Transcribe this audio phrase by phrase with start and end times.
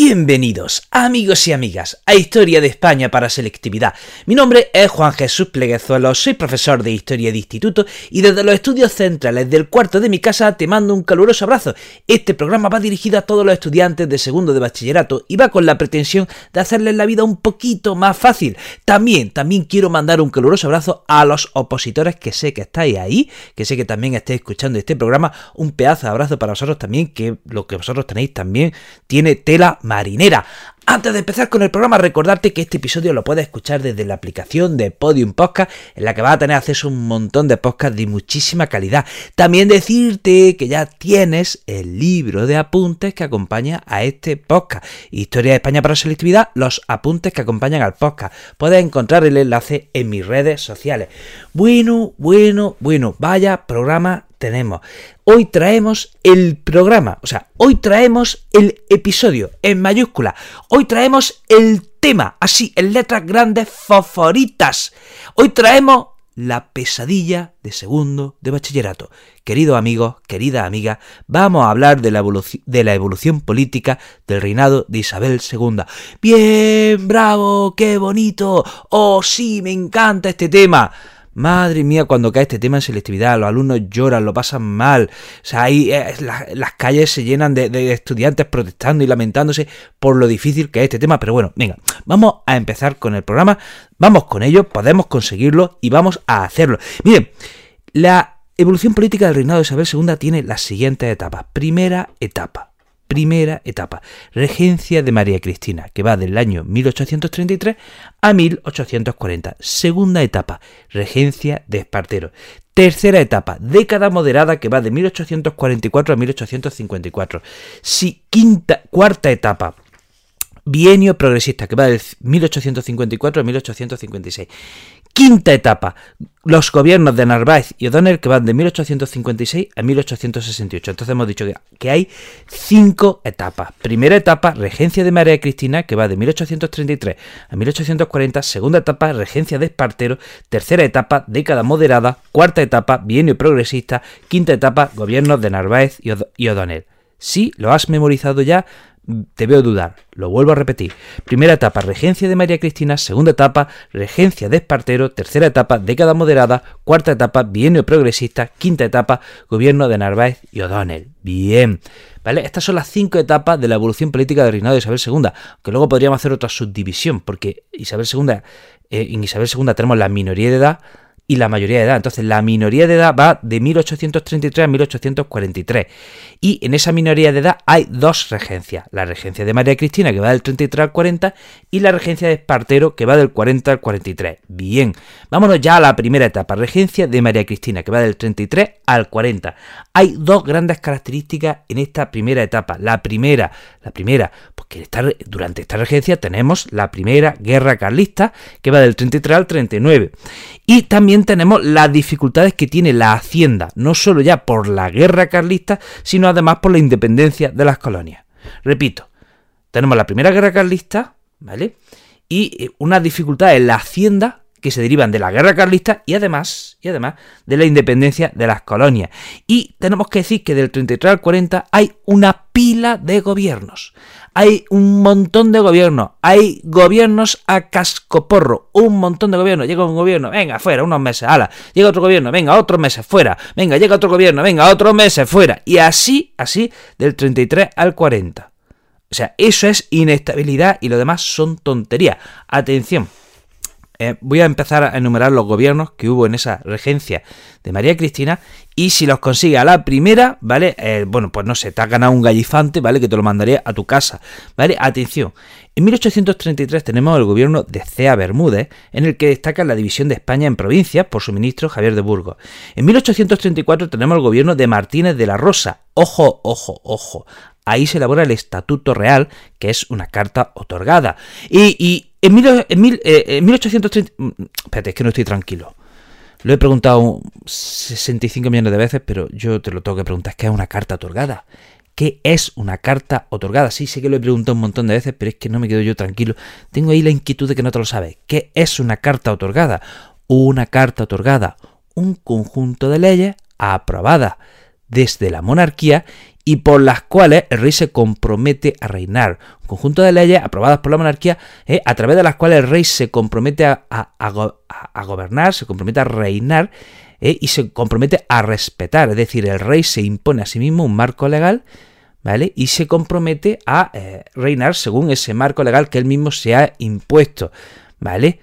[0.00, 3.94] Bienvenidos, amigos y amigas, a Historia de España para Selectividad.
[4.26, 8.54] Mi nombre es Juan Jesús Pleguezuelo, soy profesor de Historia de Instituto y desde los
[8.54, 11.74] estudios centrales del cuarto de mi casa te mando un caluroso abrazo.
[12.06, 15.66] Este programa va dirigido a todos los estudiantes de segundo de bachillerato y va con
[15.66, 18.56] la pretensión de hacerles la vida un poquito más fácil.
[18.84, 23.30] También, también quiero mandar un caluroso abrazo a los opositores que sé que estáis ahí,
[23.56, 25.32] que sé que también estáis escuchando este programa.
[25.56, 28.72] Un pedazo de abrazo para vosotros también, que lo que vosotros tenéis también
[29.08, 30.44] tiene tela marinera.
[30.90, 34.14] Antes de empezar con el programa, recordarte que este episodio lo puedes escuchar desde la
[34.14, 37.58] aplicación de Podium Podcast, en la que vas a tener acceso a un montón de
[37.58, 39.04] podcasts de muchísima calidad.
[39.34, 44.86] También decirte que ya tienes el libro de apuntes que acompaña a este podcast.
[45.10, 48.32] Historia de España para selectividad, los apuntes que acompañan al podcast.
[48.56, 51.08] Puedes encontrar el enlace en mis redes sociales.
[51.52, 54.80] Bueno, bueno, bueno, vaya programa tenemos.
[55.24, 60.34] Hoy traemos el programa, o sea, hoy traemos el episodio en mayúscula.
[60.68, 64.92] Hoy traemos el tema, así, en letras grandes favoritas.
[65.34, 69.10] Hoy traemos la pesadilla de segundo de bachillerato.
[69.42, 72.22] Querido amigo, querida amiga, vamos a hablar de la,
[72.64, 75.82] de la evolución política del reinado de Isabel II.
[76.22, 78.64] Bien, bravo, qué bonito.
[78.90, 80.92] Oh, sí, me encanta este tema.
[81.38, 85.08] Madre mía, cuando cae este tema en selectividad, los alumnos lloran, lo pasan mal.
[85.12, 89.68] O sea, ahí eh, las calles se llenan de, de, estudiantes protestando y lamentándose
[90.00, 91.20] por lo difícil que es este tema.
[91.20, 93.56] Pero bueno, venga, vamos a empezar con el programa.
[93.98, 96.78] Vamos con ello, podemos conseguirlo y vamos a hacerlo.
[97.04, 97.30] Miren,
[97.92, 101.46] la evolución política del reinado de Isabel II tiene las siguientes etapas.
[101.52, 102.67] Primera etapa
[103.08, 104.02] primera etapa,
[104.32, 107.76] regencia de María Cristina, que va del año 1833
[108.20, 109.56] a 1840.
[109.58, 110.60] Segunda etapa,
[110.90, 112.30] regencia de Espartero.
[112.74, 117.42] Tercera etapa, década moderada que va de 1844 a 1854.
[117.82, 119.74] Si, quinta, cuarta etapa,
[120.64, 124.48] bienio progresista que va del 1854 a 1856.
[125.12, 125.94] Quinta etapa,
[126.44, 130.90] los gobiernos de Narváez y O'Donnell que van de 1856 a 1868.
[130.92, 131.44] Entonces hemos dicho
[131.78, 132.08] que, hay
[132.46, 133.70] cinco etapas.
[133.82, 137.16] Primera etapa, regencia de María Cristina, que va de 1833
[137.50, 138.42] a 1840.
[138.42, 140.18] Segunda etapa, regencia de Espartero.
[140.48, 142.18] Tercera etapa, década moderada.
[142.32, 144.02] Cuarta etapa, bienio progresista.
[144.28, 146.86] Quinta etapa, gobiernos de Narváez y O'Donnell.
[147.18, 148.64] Si lo has memorizado ya,
[149.34, 150.92] te veo dudar, lo vuelvo a repetir.
[151.24, 152.96] Primera etapa, regencia de María Cristina.
[152.96, 155.12] Segunda etapa, regencia de Espartero.
[155.12, 156.62] Tercera etapa, década moderada.
[156.84, 158.48] Cuarta etapa, bienio progresista.
[158.48, 161.10] Quinta etapa, gobierno de Narváez y O'Donnell.
[161.22, 161.80] Bien,
[162.22, 162.42] ¿vale?
[162.44, 165.30] Estas son las cinco etapas de la evolución política del reinado de Isabel II.
[165.62, 168.42] Que luego podríamos hacer otra subdivisión, porque Isabel II, eh,
[169.10, 170.80] en Isabel II tenemos la minoría de edad
[171.30, 171.96] y la mayoría de edad.
[171.96, 175.86] Entonces, la minoría de edad va de 1833 a 1843.
[176.40, 178.86] Y en esa minoría de edad hay dos regencias.
[178.92, 181.34] La regencia de María Cristina, que va del 33 al 40,
[181.70, 184.38] y la regencia de Espartero, que va del 40 al 43.
[184.48, 184.94] Bien,
[185.30, 186.54] vámonos ya a la primera etapa.
[186.54, 189.54] Regencia de María Cristina, que va del 33 al 40.
[189.92, 192.78] Hay dos grandes características en esta primera etapa.
[192.80, 193.52] La primera,
[193.82, 194.88] la primera, porque
[195.26, 200.12] durante esta regencia tenemos la primera guerra carlista, que va del 33 al 39.
[200.64, 205.28] Y también tenemos las dificultades que tiene la hacienda, no solo ya por la guerra
[205.28, 208.24] carlista, sino además por la independencia de las colonias.
[208.64, 209.08] Repito,
[209.70, 211.76] tenemos la primera guerra carlista, ¿vale?
[212.28, 216.14] Y eh, una dificultad en la hacienda que se derivan de la guerra carlista y
[216.14, 217.14] además, y además
[217.46, 219.10] de la independencia de las colonias.
[219.46, 223.94] Y tenemos que decir que del 33 al 40 hay una pila de gobiernos.
[224.34, 229.96] Hay un montón de gobiernos, hay gobiernos a cascoporro, un montón de gobiernos, llega un
[229.96, 233.96] gobierno, venga, fuera, unos meses, ala, llega otro gobierno, venga, otros meses, fuera, venga, llega
[233.96, 238.52] otro gobierno, venga, otros meses, fuera, y así, así, del 33 al 40.
[239.10, 242.18] O sea, eso es inestabilidad y lo demás son tonterías.
[242.46, 243.08] Atención,
[244.00, 247.24] eh, voy a empezar a enumerar los gobiernos que hubo en esa regencia
[247.64, 248.38] de María Cristina
[248.76, 250.76] y si los consigue a la primera, ¿vale?
[250.78, 253.00] Eh, bueno, pues no sé, te has ganado un gallifante, ¿vale?
[253.00, 254.20] Que te lo mandaré a tu casa,
[254.56, 254.76] ¿vale?
[254.78, 255.34] Atención,
[255.74, 260.14] en 1833 tenemos el gobierno de Cea Bermúdez, en el que destaca la división de
[260.14, 262.36] España en provincias por su ministro Javier de Burgos.
[262.76, 265.80] En 1834 tenemos el gobierno de Martínez de la Rosa.
[265.94, 267.26] Ojo, ojo, ojo
[267.68, 269.28] ahí se elabora el Estatuto Real,
[269.58, 271.16] que es una carta otorgada.
[271.50, 274.12] Y, en, mil, en, mil, eh, en 1830...
[274.16, 274.28] mm,
[274.64, 275.74] Espérate, es que no estoy tranquilo.
[276.42, 280.36] Lo he preguntado 65 millones de veces, pero yo te lo tengo que preguntar.
[280.36, 281.44] ¿Qué es una carta otorgada?
[281.96, 283.72] ¿Qué es una carta otorgada?
[283.72, 285.66] Sí, sé que lo he preguntado un montón de veces, pero es que no me
[285.66, 286.36] quedo yo tranquilo.
[286.70, 288.18] Tengo ahí la inquietud de que no te lo sabes.
[288.28, 289.82] ¿Qué es una carta otorgada?
[290.28, 291.56] Una carta otorgada,
[291.94, 294.34] un conjunto de leyes aprobadas
[294.86, 296.04] desde la monarquía
[296.50, 299.38] y por las cuales el rey se compromete a reinar.
[299.62, 301.36] Un conjunto de leyes aprobadas por la monarquía
[301.66, 304.90] eh, a través de las cuales el rey se compromete a, a- a go- a-
[304.98, 306.70] a gobernar, se compromete a reinar
[307.20, 309.10] eh, y se compromete a respetar.
[309.10, 311.64] Es decir, el rey se impone a sí mismo un marco legal.
[312.20, 312.52] ¿Vale?
[312.56, 316.72] Y se compromete a eh, reinar según ese marco legal que él mismo se ha
[316.78, 317.52] impuesto.
[318.00, 318.40] ¿Vale?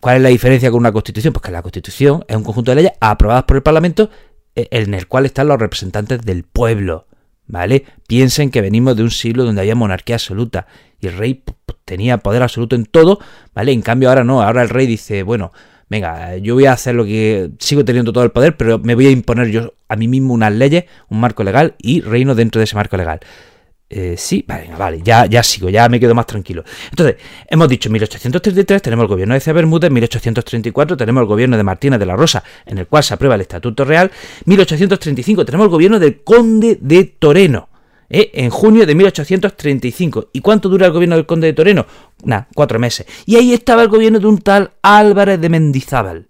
[0.00, 1.32] ¿Cuál es la diferencia con una constitución?
[1.32, 4.10] Pues que la constitución es un conjunto de leyes aprobadas por el Parlamento
[4.54, 7.06] en el cual están los representantes del pueblo.
[7.46, 7.84] ¿Vale?
[8.08, 10.66] Piensen que venimos de un siglo donde había monarquía absoluta
[10.98, 11.42] y el rey
[11.84, 13.18] tenía poder absoluto en todo,
[13.54, 13.72] ¿vale?
[13.72, 15.52] En cambio ahora no, ahora el rey dice, bueno,
[15.90, 19.06] venga, yo voy a hacer lo que sigo teniendo todo el poder, pero me voy
[19.06, 22.64] a imponer yo a mí mismo unas leyes, un marco legal y reino dentro de
[22.64, 23.20] ese marco legal.
[23.96, 26.64] Eh, sí, vale, vale, ya, ya sigo, ya me quedo más tranquilo.
[26.90, 27.14] Entonces,
[27.46, 29.52] hemos dicho en 1833 tenemos el gobierno de C.
[29.52, 33.14] Bermúdez, en 1834 tenemos el gobierno de Martínez de la Rosa, en el cual se
[33.14, 34.10] aprueba el Estatuto Real,
[34.46, 37.68] 1835 tenemos el gobierno del Conde de Toreno,
[38.10, 38.32] ¿eh?
[38.34, 40.30] en junio de 1835.
[40.32, 41.86] ¿Y cuánto dura el gobierno del Conde de Toreno?
[42.24, 43.06] Nada, cuatro meses.
[43.26, 46.26] Y ahí estaba el gobierno de un tal Álvarez de Mendizábal.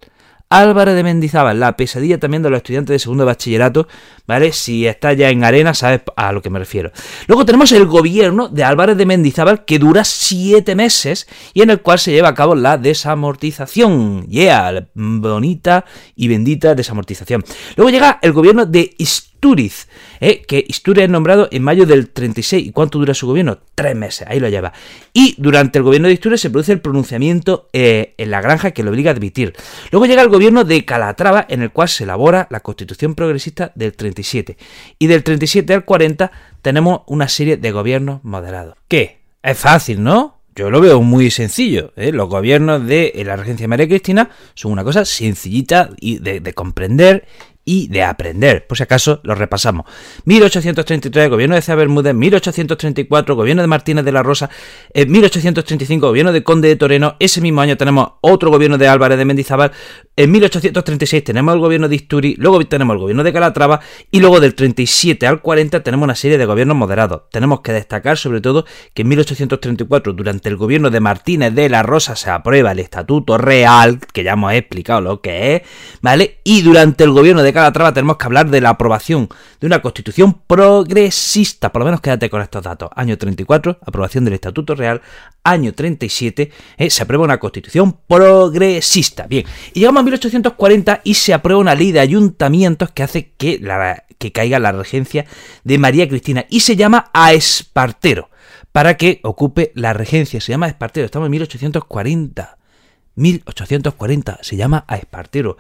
[0.59, 3.89] Álvarez de Mendizábal, la pesadilla también de los estudiantes de segundo bachillerato,
[4.27, 4.53] ¿vale?
[4.53, 6.93] Si está ya en arena, sabes a lo que me refiero.
[7.27, 11.81] Luego tenemos el gobierno de Álvarez de Mendizábal que dura siete meses y en el
[11.81, 14.27] cual se lleva a cabo la desamortización.
[14.29, 15.85] Yeah, bonita
[16.15, 17.45] y bendita desamortización.
[17.77, 18.95] Luego llega el gobierno de
[19.45, 19.89] Istúriz,
[20.21, 20.41] ¿eh?
[20.49, 22.67] que Istúriz es nombrado en mayo del 36.
[22.67, 23.59] ¿Y cuánto dura su gobierno?
[23.75, 24.73] Tres meses, ahí lo lleva.
[25.13, 28.83] Y durante el gobierno de Istúriz se produce el pronunciamiento eh, en la granja que
[28.83, 29.53] le obliga a admitir.
[29.93, 33.93] Luego llega el gobierno de Calatrava, en el cual se elabora la constitución progresista del
[33.93, 34.57] 37.
[34.99, 36.33] Y del 37 al 40
[36.63, 38.77] tenemos una serie de gobiernos moderados.
[38.89, 39.19] ¿Qué?
[39.43, 40.41] Es fácil, ¿no?
[40.57, 41.93] Yo lo veo muy sencillo.
[41.97, 42.13] ¿eh?
[42.13, 47.27] Los gobiernos de la regencia de María Cristina son una cosa sencillita y de comprender
[47.65, 48.67] y de aprender.
[48.67, 49.87] Por si acaso lo repasamos.
[50.25, 54.51] 1833, gobierno de Cea Bermúdez, 1834, gobierno de Martínez de la Rosa,
[54.93, 59.19] eh, 1835, gobierno de Conde de Toreno, ese mismo año tenemos otro gobierno de Álvarez
[59.19, 59.73] de Mendizábal,
[60.17, 63.81] en 1836 tenemos el gobierno de Isturi, luego tenemos el gobierno de Calatrava
[64.13, 67.23] y luego del 37 al 40 tenemos una serie de gobiernos moderados.
[67.33, 68.65] Tenemos que destacar sobre todo
[68.95, 73.39] que en 1834, durante el gobierno de Martínez de la Rosa, se aprueba el Estatuto
[73.39, 75.63] Real, que ya hemos explicado lo que es,
[76.01, 76.39] ¿vale?
[76.45, 79.29] Y durante el gobierno de Calatrava tenemos que hablar de la aprobación
[79.61, 82.89] de una constitución progresista, por lo menos quédate con estos datos.
[82.95, 85.03] Año 34, aprobación del Estatuto Real.
[85.43, 89.27] Año 37, eh, se aprueba una constitución progresista.
[89.27, 89.45] Bien,
[89.75, 93.61] y llegamos 1840 y se aprueba una ley de ayuntamientos que hace que,
[94.19, 95.27] que caiga la regencia
[95.65, 98.31] de María Cristina y se llama a Espartero
[98.75, 100.41] para que ocupe la regencia.
[100.41, 102.59] Se llama Espartero, estamos en 1840.
[103.15, 105.57] 1840 se llama a Espartero.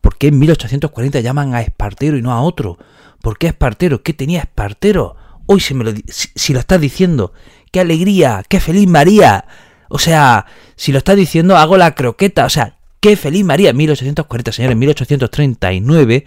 [0.00, 2.78] ¿Por qué en 1840 llaman a Espartero y no a otro?
[3.22, 4.02] ¿Por qué Espartero?
[4.02, 5.16] ¿Qué tenía Espartero?
[5.46, 7.32] Hoy se me lo si, lo estás diciendo,
[7.70, 9.44] qué alegría, qué feliz María.
[9.88, 12.44] O sea, si lo estás diciendo, hago la croqueta.
[12.46, 12.75] O sea,
[13.06, 13.72] qué feliz María.
[13.72, 16.24] 1840, señores, en 1839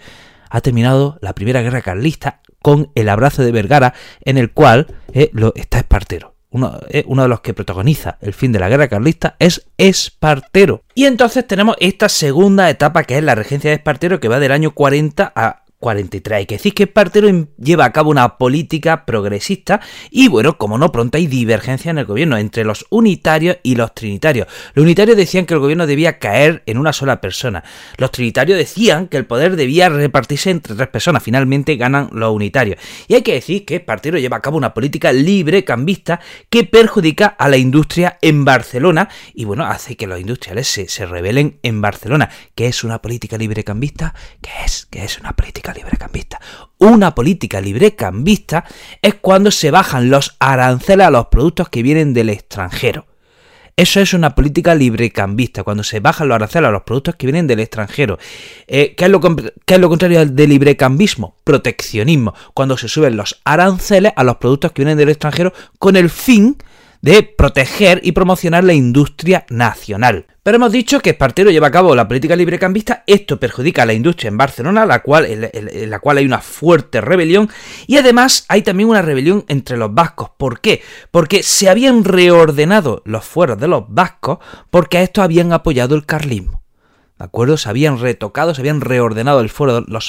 [0.48, 3.92] ha terminado la primera guerra carlista con el abrazo de Vergara,
[4.24, 6.36] en el cual eh, está Espartero.
[6.48, 10.82] Uno, eh, uno, de los que protagoniza el fin de la guerra carlista es Espartero.
[10.94, 14.52] Y entonces tenemos esta segunda etapa que es la regencia de Espartero que va del
[14.52, 16.36] año 40 a 43.
[16.36, 20.92] Hay que decir que Espartero lleva a cabo una política progresista y bueno, como no,
[20.92, 24.46] pronto hay divergencia en el gobierno entre los unitarios y los trinitarios.
[24.74, 27.64] Los unitarios decían que el gobierno debía caer en una sola persona.
[27.96, 31.22] Los trinitarios decían que el poder debía repartirse entre tres personas.
[31.22, 32.78] Finalmente ganan los unitarios.
[33.08, 36.20] Y hay que decir que Espartero lleva a cabo una política libre cambista
[36.50, 41.06] que perjudica a la industria en Barcelona y bueno, hace que los industriales se, se
[41.06, 42.28] rebelen en Barcelona.
[42.54, 44.14] ¿Qué es una política libre cambista?
[44.42, 44.86] ¿Qué es?
[44.90, 46.40] ¿Qué es una política librecambista.
[46.78, 48.64] Una política librecambista
[49.02, 53.06] es cuando se bajan los aranceles a los productos que vienen del extranjero.
[53.76, 57.46] Eso es una política librecambista, cuando se bajan los aranceles a los productos que vienen
[57.46, 58.18] del extranjero.
[58.66, 61.36] Eh, ¿qué, es lo, ¿Qué es lo contrario del librecambismo?
[61.44, 66.10] Proteccionismo, cuando se suben los aranceles a los productos que vienen del extranjero con el
[66.10, 66.58] fin
[67.02, 70.26] de proteger y promocionar la industria nacional.
[70.42, 73.92] Pero hemos dicho que Espartero lleva a cabo la política librecambista, esto perjudica a la
[73.92, 77.50] industria en Barcelona, la cual, en, la cual hay una fuerte rebelión,
[77.86, 80.30] y además hay también una rebelión entre los vascos.
[80.38, 80.82] ¿Por qué?
[81.10, 84.38] Porque se habían reordenado los fueros de los vascos
[84.70, 86.59] porque a estos habían apoyado el carlismo.
[87.20, 87.58] ¿De acuerdo?
[87.58, 89.52] Se habían retocado, se habían reordenado los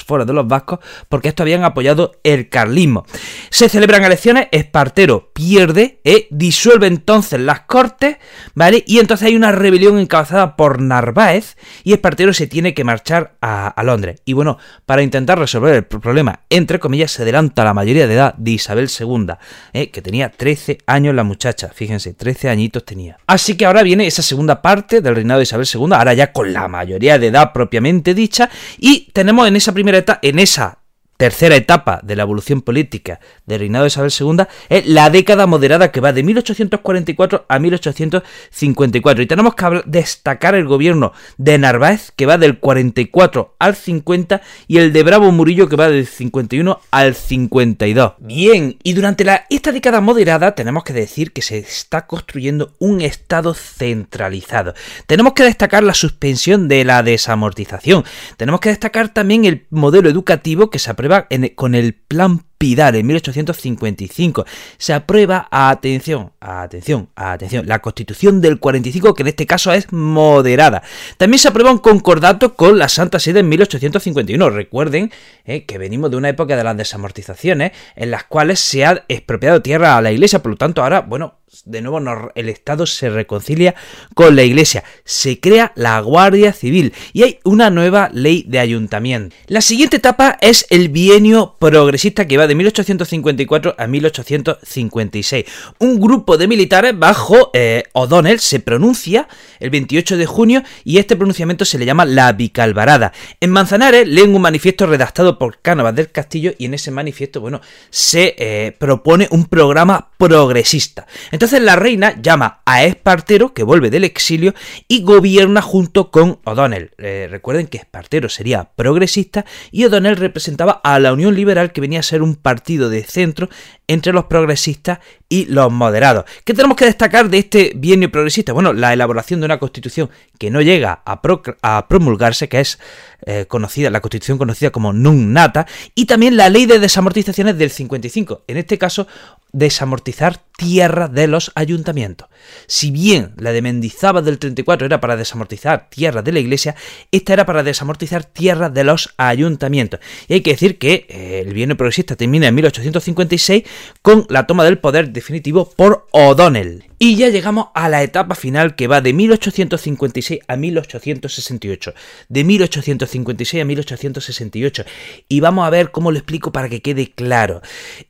[0.03, 3.05] foros de los vascos porque esto habían apoyado el carlismo.
[3.49, 6.27] Se celebran elecciones, Espartero pierde, ¿eh?
[6.31, 8.15] disuelve entonces las cortes,
[8.55, 8.85] ¿vale?
[8.87, 13.73] Y entonces hay una rebelión encabezada por Narváez y Espartero se tiene que marchar a,
[13.83, 14.21] Londres.
[14.23, 18.35] Y bueno, para intentar resolver el problema, entre comillas, se adelanta la mayoría de edad
[18.35, 19.33] de Isabel II,
[19.73, 19.91] ¿eh?
[19.91, 23.17] que tenía 13 años la muchacha, fíjense, 13 añitos tenía.
[23.27, 26.53] Así que ahora viene esa segunda parte del reinado de Isabel II, ahora ya con
[26.53, 30.80] la mayoría de edad propiamente dicha, y tenemos en esa primera etapa, en esa
[31.21, 35.91] tercera etapa de la evolución política del reinado de Isabel II es la década moderada
[35.91, 39.21] que va de 1844 a 1854.
[39.21, 44.79] Y tenemos que destacar el gobierno de Narváez que va del 44 al 50 y
[44.79, 48.13] el de Bravo Murillo que va del 51 al 52.
[48.17, 53.53] Bien, y durante esta década moderada tenemos que decir que se está construyendo un Estado
[53.53, 54.73] centralizado.
[55.05, 58.05] Tenemos que destacar la suspensión de la desamortización.
[58.37, 61.10] Tenemos que destacar también el modelo educativo que se aprueba
[61.55, 64.45] con el plan Pidar en 1855.
[64.77, 70.83] Se aprueba, atención, atención, atención, la constitución del 45, que en este caso es moderada.
[71.17, 74.51] También se aprueba un concordato con la Santa Sede en 1851.
[74.51, 75.11] Recuerden
[75.43, 79.63] eh, que venimos de una época de las desamortizaciones en las cuales se ha expropiado
[79.63, 81.99] tierra a la iglesia, por lo tanto ahora, bueno, de nuevo
[82.35, 83.75] el Estado se reconcilia
[84.15, 89.35] con la Iglesia, se crea la Guardia Civil y hay una nueva ley de ayuntamiento.
[89.47, 95.45] La siguiente etapa es el bienio progresista que va de 1854 a 1856.
[95.79, 99.27] Un grupo de militares bajo eh, O'Donnell se pronuncia
[99.59, 103.11] el 28 de junio y este pronunciamiento se le llama la Bicalvarada.
[103.41, 107.59] En Manzanares leen un manifiesto redactado por Cánovas del Castillo y en ese manifiesto, bueno,
[107.89, 111.05] se eh, propone un programa progresista.
[111.31, 114.53] Entonces la reina llama a Espartero, que vuelve del exilio,
[114.87, 116.91] y gobierna junto con O'Donnell.
[116.99, 121.99] Eh, recuerden que Espartero sería progresista y O'Donnell representaba a la Unión Liberal, que venía
[121.99, 123.49] a ser un partido de centro
[123.87, 124.99] entre los progresistas
[125.31, 126.25] y los moderados.
[126.43, 128.51] ¿Qué tenemos que destacar de este bienio progresista?
[128.51, 132.79] Bueno, la elaboración de una constitución que no llega a, promulgarse, que es
[133.25, 137.71] eh, conocida, la constitución conocida como Nun Nata, y también la ley de desamortizaciones del
[137.71, 138.41] 55.
[138.45, 139.07] En este caso,
[139.53, 142.27] desamortizar tierra de los ayuntamientos.
[142.67, 146.75] Si bien la de Mendizábal del 34 era para desamortizar tierra de la iglesia,
[147.11, 149.99] esta era para desamortizar tierra de los ayuntamientos.
[150.27, 153.63] Y hay que decir que eh, el bienio progresista termina en 1856
[154.01, 156.85] con la toma del poder definitivo por O'Donnell.
[156.97, 161.93] Y ya llegamos a la etapa final que va de 1856 a 1868.
[162.27, 164.85] De 1856 a 1868.
[165.29, 167.61] Y vamos a ver cómo lo explico para que quede claro.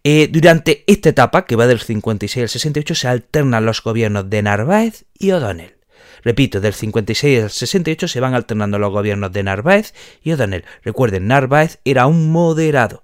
[0.03, 4.41] Eh, durante esta etapa, que va del 56 al 68, se alternan los gobiernos de
[4.41, 5.75] Narváez y O'Donnell.
[6.24, 10.65] Repito, del 56 al 68 se van alternando los gobiernos de Narváez y O'Donnell.
[10.84, 13.03] Recuerden, Narváez era un moderado.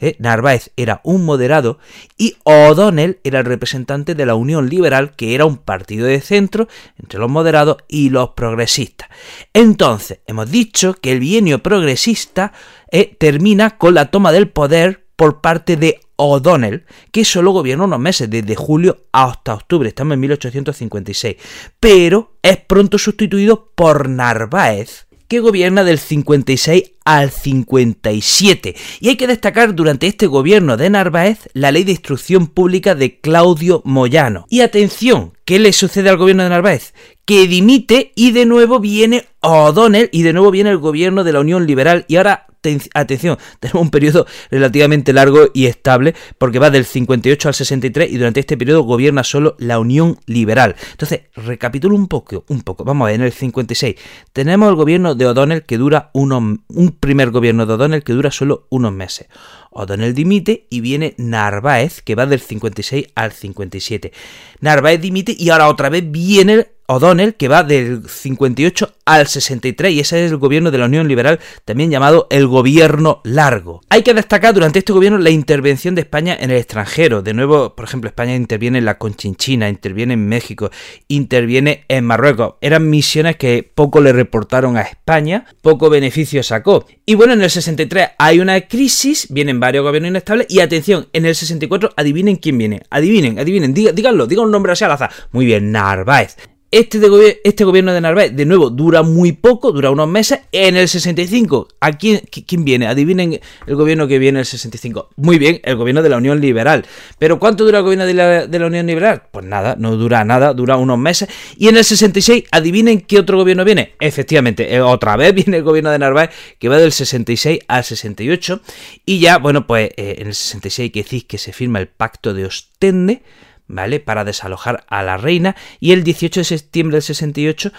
[0.00, 0.16] ¿Eh?
[0.18, 1.78] Narváez era un moderado
[2.16, 6.68] y O'Donnell era el representante de la Unión Liberal, que era un partido de centro
[6.98, 9.08] entre los moderados y los progresistas.
[9.52, 12.52] Entonces, hemos dicho que el bienio progresista
[12.90, 17.98] eh, termina con la toma del poder por parte de O'Donnell, que solo gobierna unos
[17.98, 21.36] meses, desde julio hasta octubre, estamos en 1856,
[21.78, 28.74] pero es pronto sustituido por Narváez, que gobierna del 56 al 57.
[28.98, 33.20] Y hay que destacar durante este gobierno de Narváez la ley de instrucción pública de
[33.20, 34.44] Claudio Moyano.
[34.50, 36.94] Y atención, ¿qué le sucede al gobierno de Narváez?
[37.24, 41.40] Que dimite y de nuevo viene O'Donnell y de nuevo viene el gobierno de la
[41.40, 42.48] Unión Liberal y ahora
[42.94, 48.16] atención, tenemos un periodo relativamente largo y estable porque va del 58 al 63 y
[48.16, 50.76] durante este periodo gobierna solo la Unión Liberal.
[50.92, 52.84] Entonces, recapitulo un poco, un poco.
[52.84, 53.96] Vamos a ver, en el 56
[54.32, 58.30] tenemos el gobierno de O'Donnell que dura unos, un primer gobierno de O'Donnell que dura
[58.30, 59.28] solo unos meses.
[59.70, 64.12] O'Donnell dimite y viene Narváez que va del 56 al 57.
[64.60, 70.00] Narváez dimite y ahora otra vez viene O'Donnell, que va del 58 al 63, y
[70.00, 73.80] ese es el gobierno de la Unión Liberal, también llamado el gobierno largo.
[73.88, 77.22] Hay que destacar durante este gobierno la intervención de España en el extranjero.
[77.22, 80.70] De nuevo, por ejemplo, España interviene en la Conchinchina, interviene en México,
[81.06, 82.54] interviene en Marruecos.
[82.60, 86.86] Eran misiones que poco le reportaron a España, poco beneficio sacó.
[87.06, 91.24] Y bueno, en el 63 hay una crisis, vienen varios gobiernos inestables, y atención, en
[91.24, 92.82] el 64 adivinen quién viene.
[92.90, 95.12] Adivinen, adivinen, díganlo, digan un nombre así al azar.
[95.30, 96.36] Muy bien, Narváez.
[96.72, 97.00] Este,
[97.42, 100.38] este, gobierno de Narváez, de nuevo, dura muy poco, dura unos meses.
[100.52, 102.20] En el 65, ¿a quién,
[102.58, 102.86] viene?
[102.86, 105.08] Adivinen el gobierno que viene en el 65.
[105.16, 106.86] Muy bien, el gobierno de la Unión Liberal.
[107.18, 109.22] ¿Pero cuánto dura el gobierno de la, Unión Liberal?
[109.32, 111.28] Pues nada, no dura nada, dura unos meses.
[111.56, 113.94] Y en el 66, adivinen qué otro gobierno viene.
[113.98, 118.60] Efectivamente, eh, otra vez viene el gobierno de Narváez, que va del 66 al 68.
[119.06, 122.32] Y ya, bueno, pues eh, en el 66 que decís que se firma el pacto
[122.32, 123.22] de Ostende
[123.70, 124.00] ¿vale?
[124.00, 125.56] Para desalojar a la reina.
[125.78, 127.72] Y el 18 de septiembre del 68,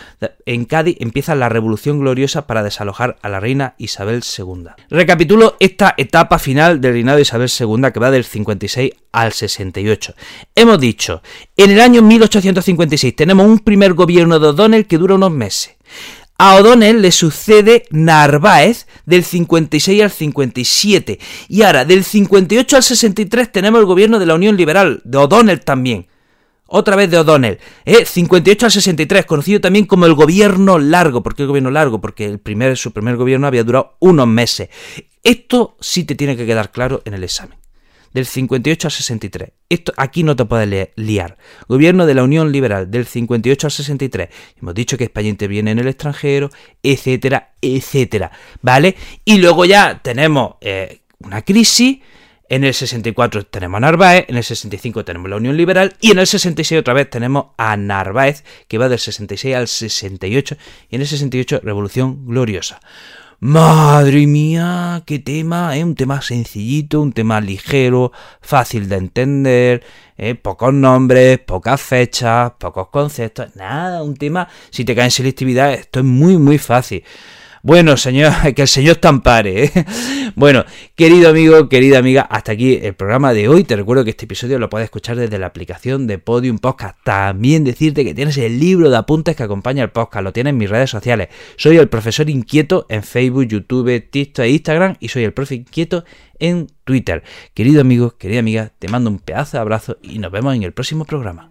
[0.45, 4.69] en Cádiz, empieza la Revolución Gloriosa para desalojar a la reina Isabel II.
[4.89, 10.15] Recapitulo esta etapa final del reinado de Isabel II que va del 56 al 68.
[10.55, 11.21] Hemos dicho,
[11.57, 15.75] en el año 1856 tenemos un primer gobierno de O'Donnell que dura unos meses.
[16.43, 21.19] A O'Donnell le sucede Narváez del 56 al 57.
[21.49, 25.59] Y ahora, del 58 al 63 tenemos el gobierno de la Unión Liberal, de O'Donnell
[25.59, 26.07] también.
[26.65, 27.59] Otra vez de O'Donnell.
[27.85, 28.05] ¿eh?
[28.07, 31.21] 58 al 63, conocido también como el gobierno largo.
[31.21, 32.01] ¿Por qué el gobierno largo?
[32.01, 34.69] Porque el primer, su primer gobierno había durado unos meses.
[35.21, 37.60] Esto sí te tiene que quedar claro en el examen
[38.13, 39.49] del 58 al 63.
[39.69, 41.37] Esto aquí no te puedes liar.
[41.67, 44.29] Gobierno de la Unión Liberal del 58 al 63.
[44.61, 46.49] Hemos dicho que España interviene en el extranjero,
[46.83, 48.31] etcétera, etcétera.
[48.61, 48.95] ¿Vale?
[49.25, 51.99] Y luego ya tenemos eh, una crisis.
[52.49, 56.19] En el 64 tenemos a Narváez, en el 65 tenemos la Unión Liberal y en
[56.19, 60.57] el 66 otra vez tenemos a Narváez, que va del 66 al 68
[60.89, 62.81] y en el 68 Revolución Gloriosa.
[63.43, 65.83] Madre mía, qué tema, ¿eh?
[65.83, 69.83] un tema sencillito, un tema ligero, fácil de entender,
[70.15, 70.35] ¿eh?
[70.35, 76.01] pocos nombres, pocas fechas, pocos conceptos, nada, un tema, si te cae en selectividad, esto
[76.01, 77.03] es muy, muy fácil.
[77.63, 79.65] Bueno, señor, que el Señor te.
[79.65, 79.71] ¿eh?
[80.35, 80.65] Bueno,
[80.95, 83.63] querido amigo, querida amiga, hasta aquí el programa de hoy.
[83.63, 86.97] Te recuerdo que este episodio lo puedes escuchar desde la aplicación de Podium Podcast.
[87.03, 90.23] También decirte que tienes el libro de apuntes que acompaña el podcast.
[90.23, 91.27] Lo tienes en mis redes sociales.
[91.57, 96.03] Soy el profesor inquieto en Facebook, YouTube, TikTok e Instagram y soy el profe inquieto
[96.39, 97.23] en Twitter.
[97.53, 100.73] Querido amigo, querida amiga, te mando un pedazo de abrazo y nos vemos en el
[100.73, 101.50] próximo programa.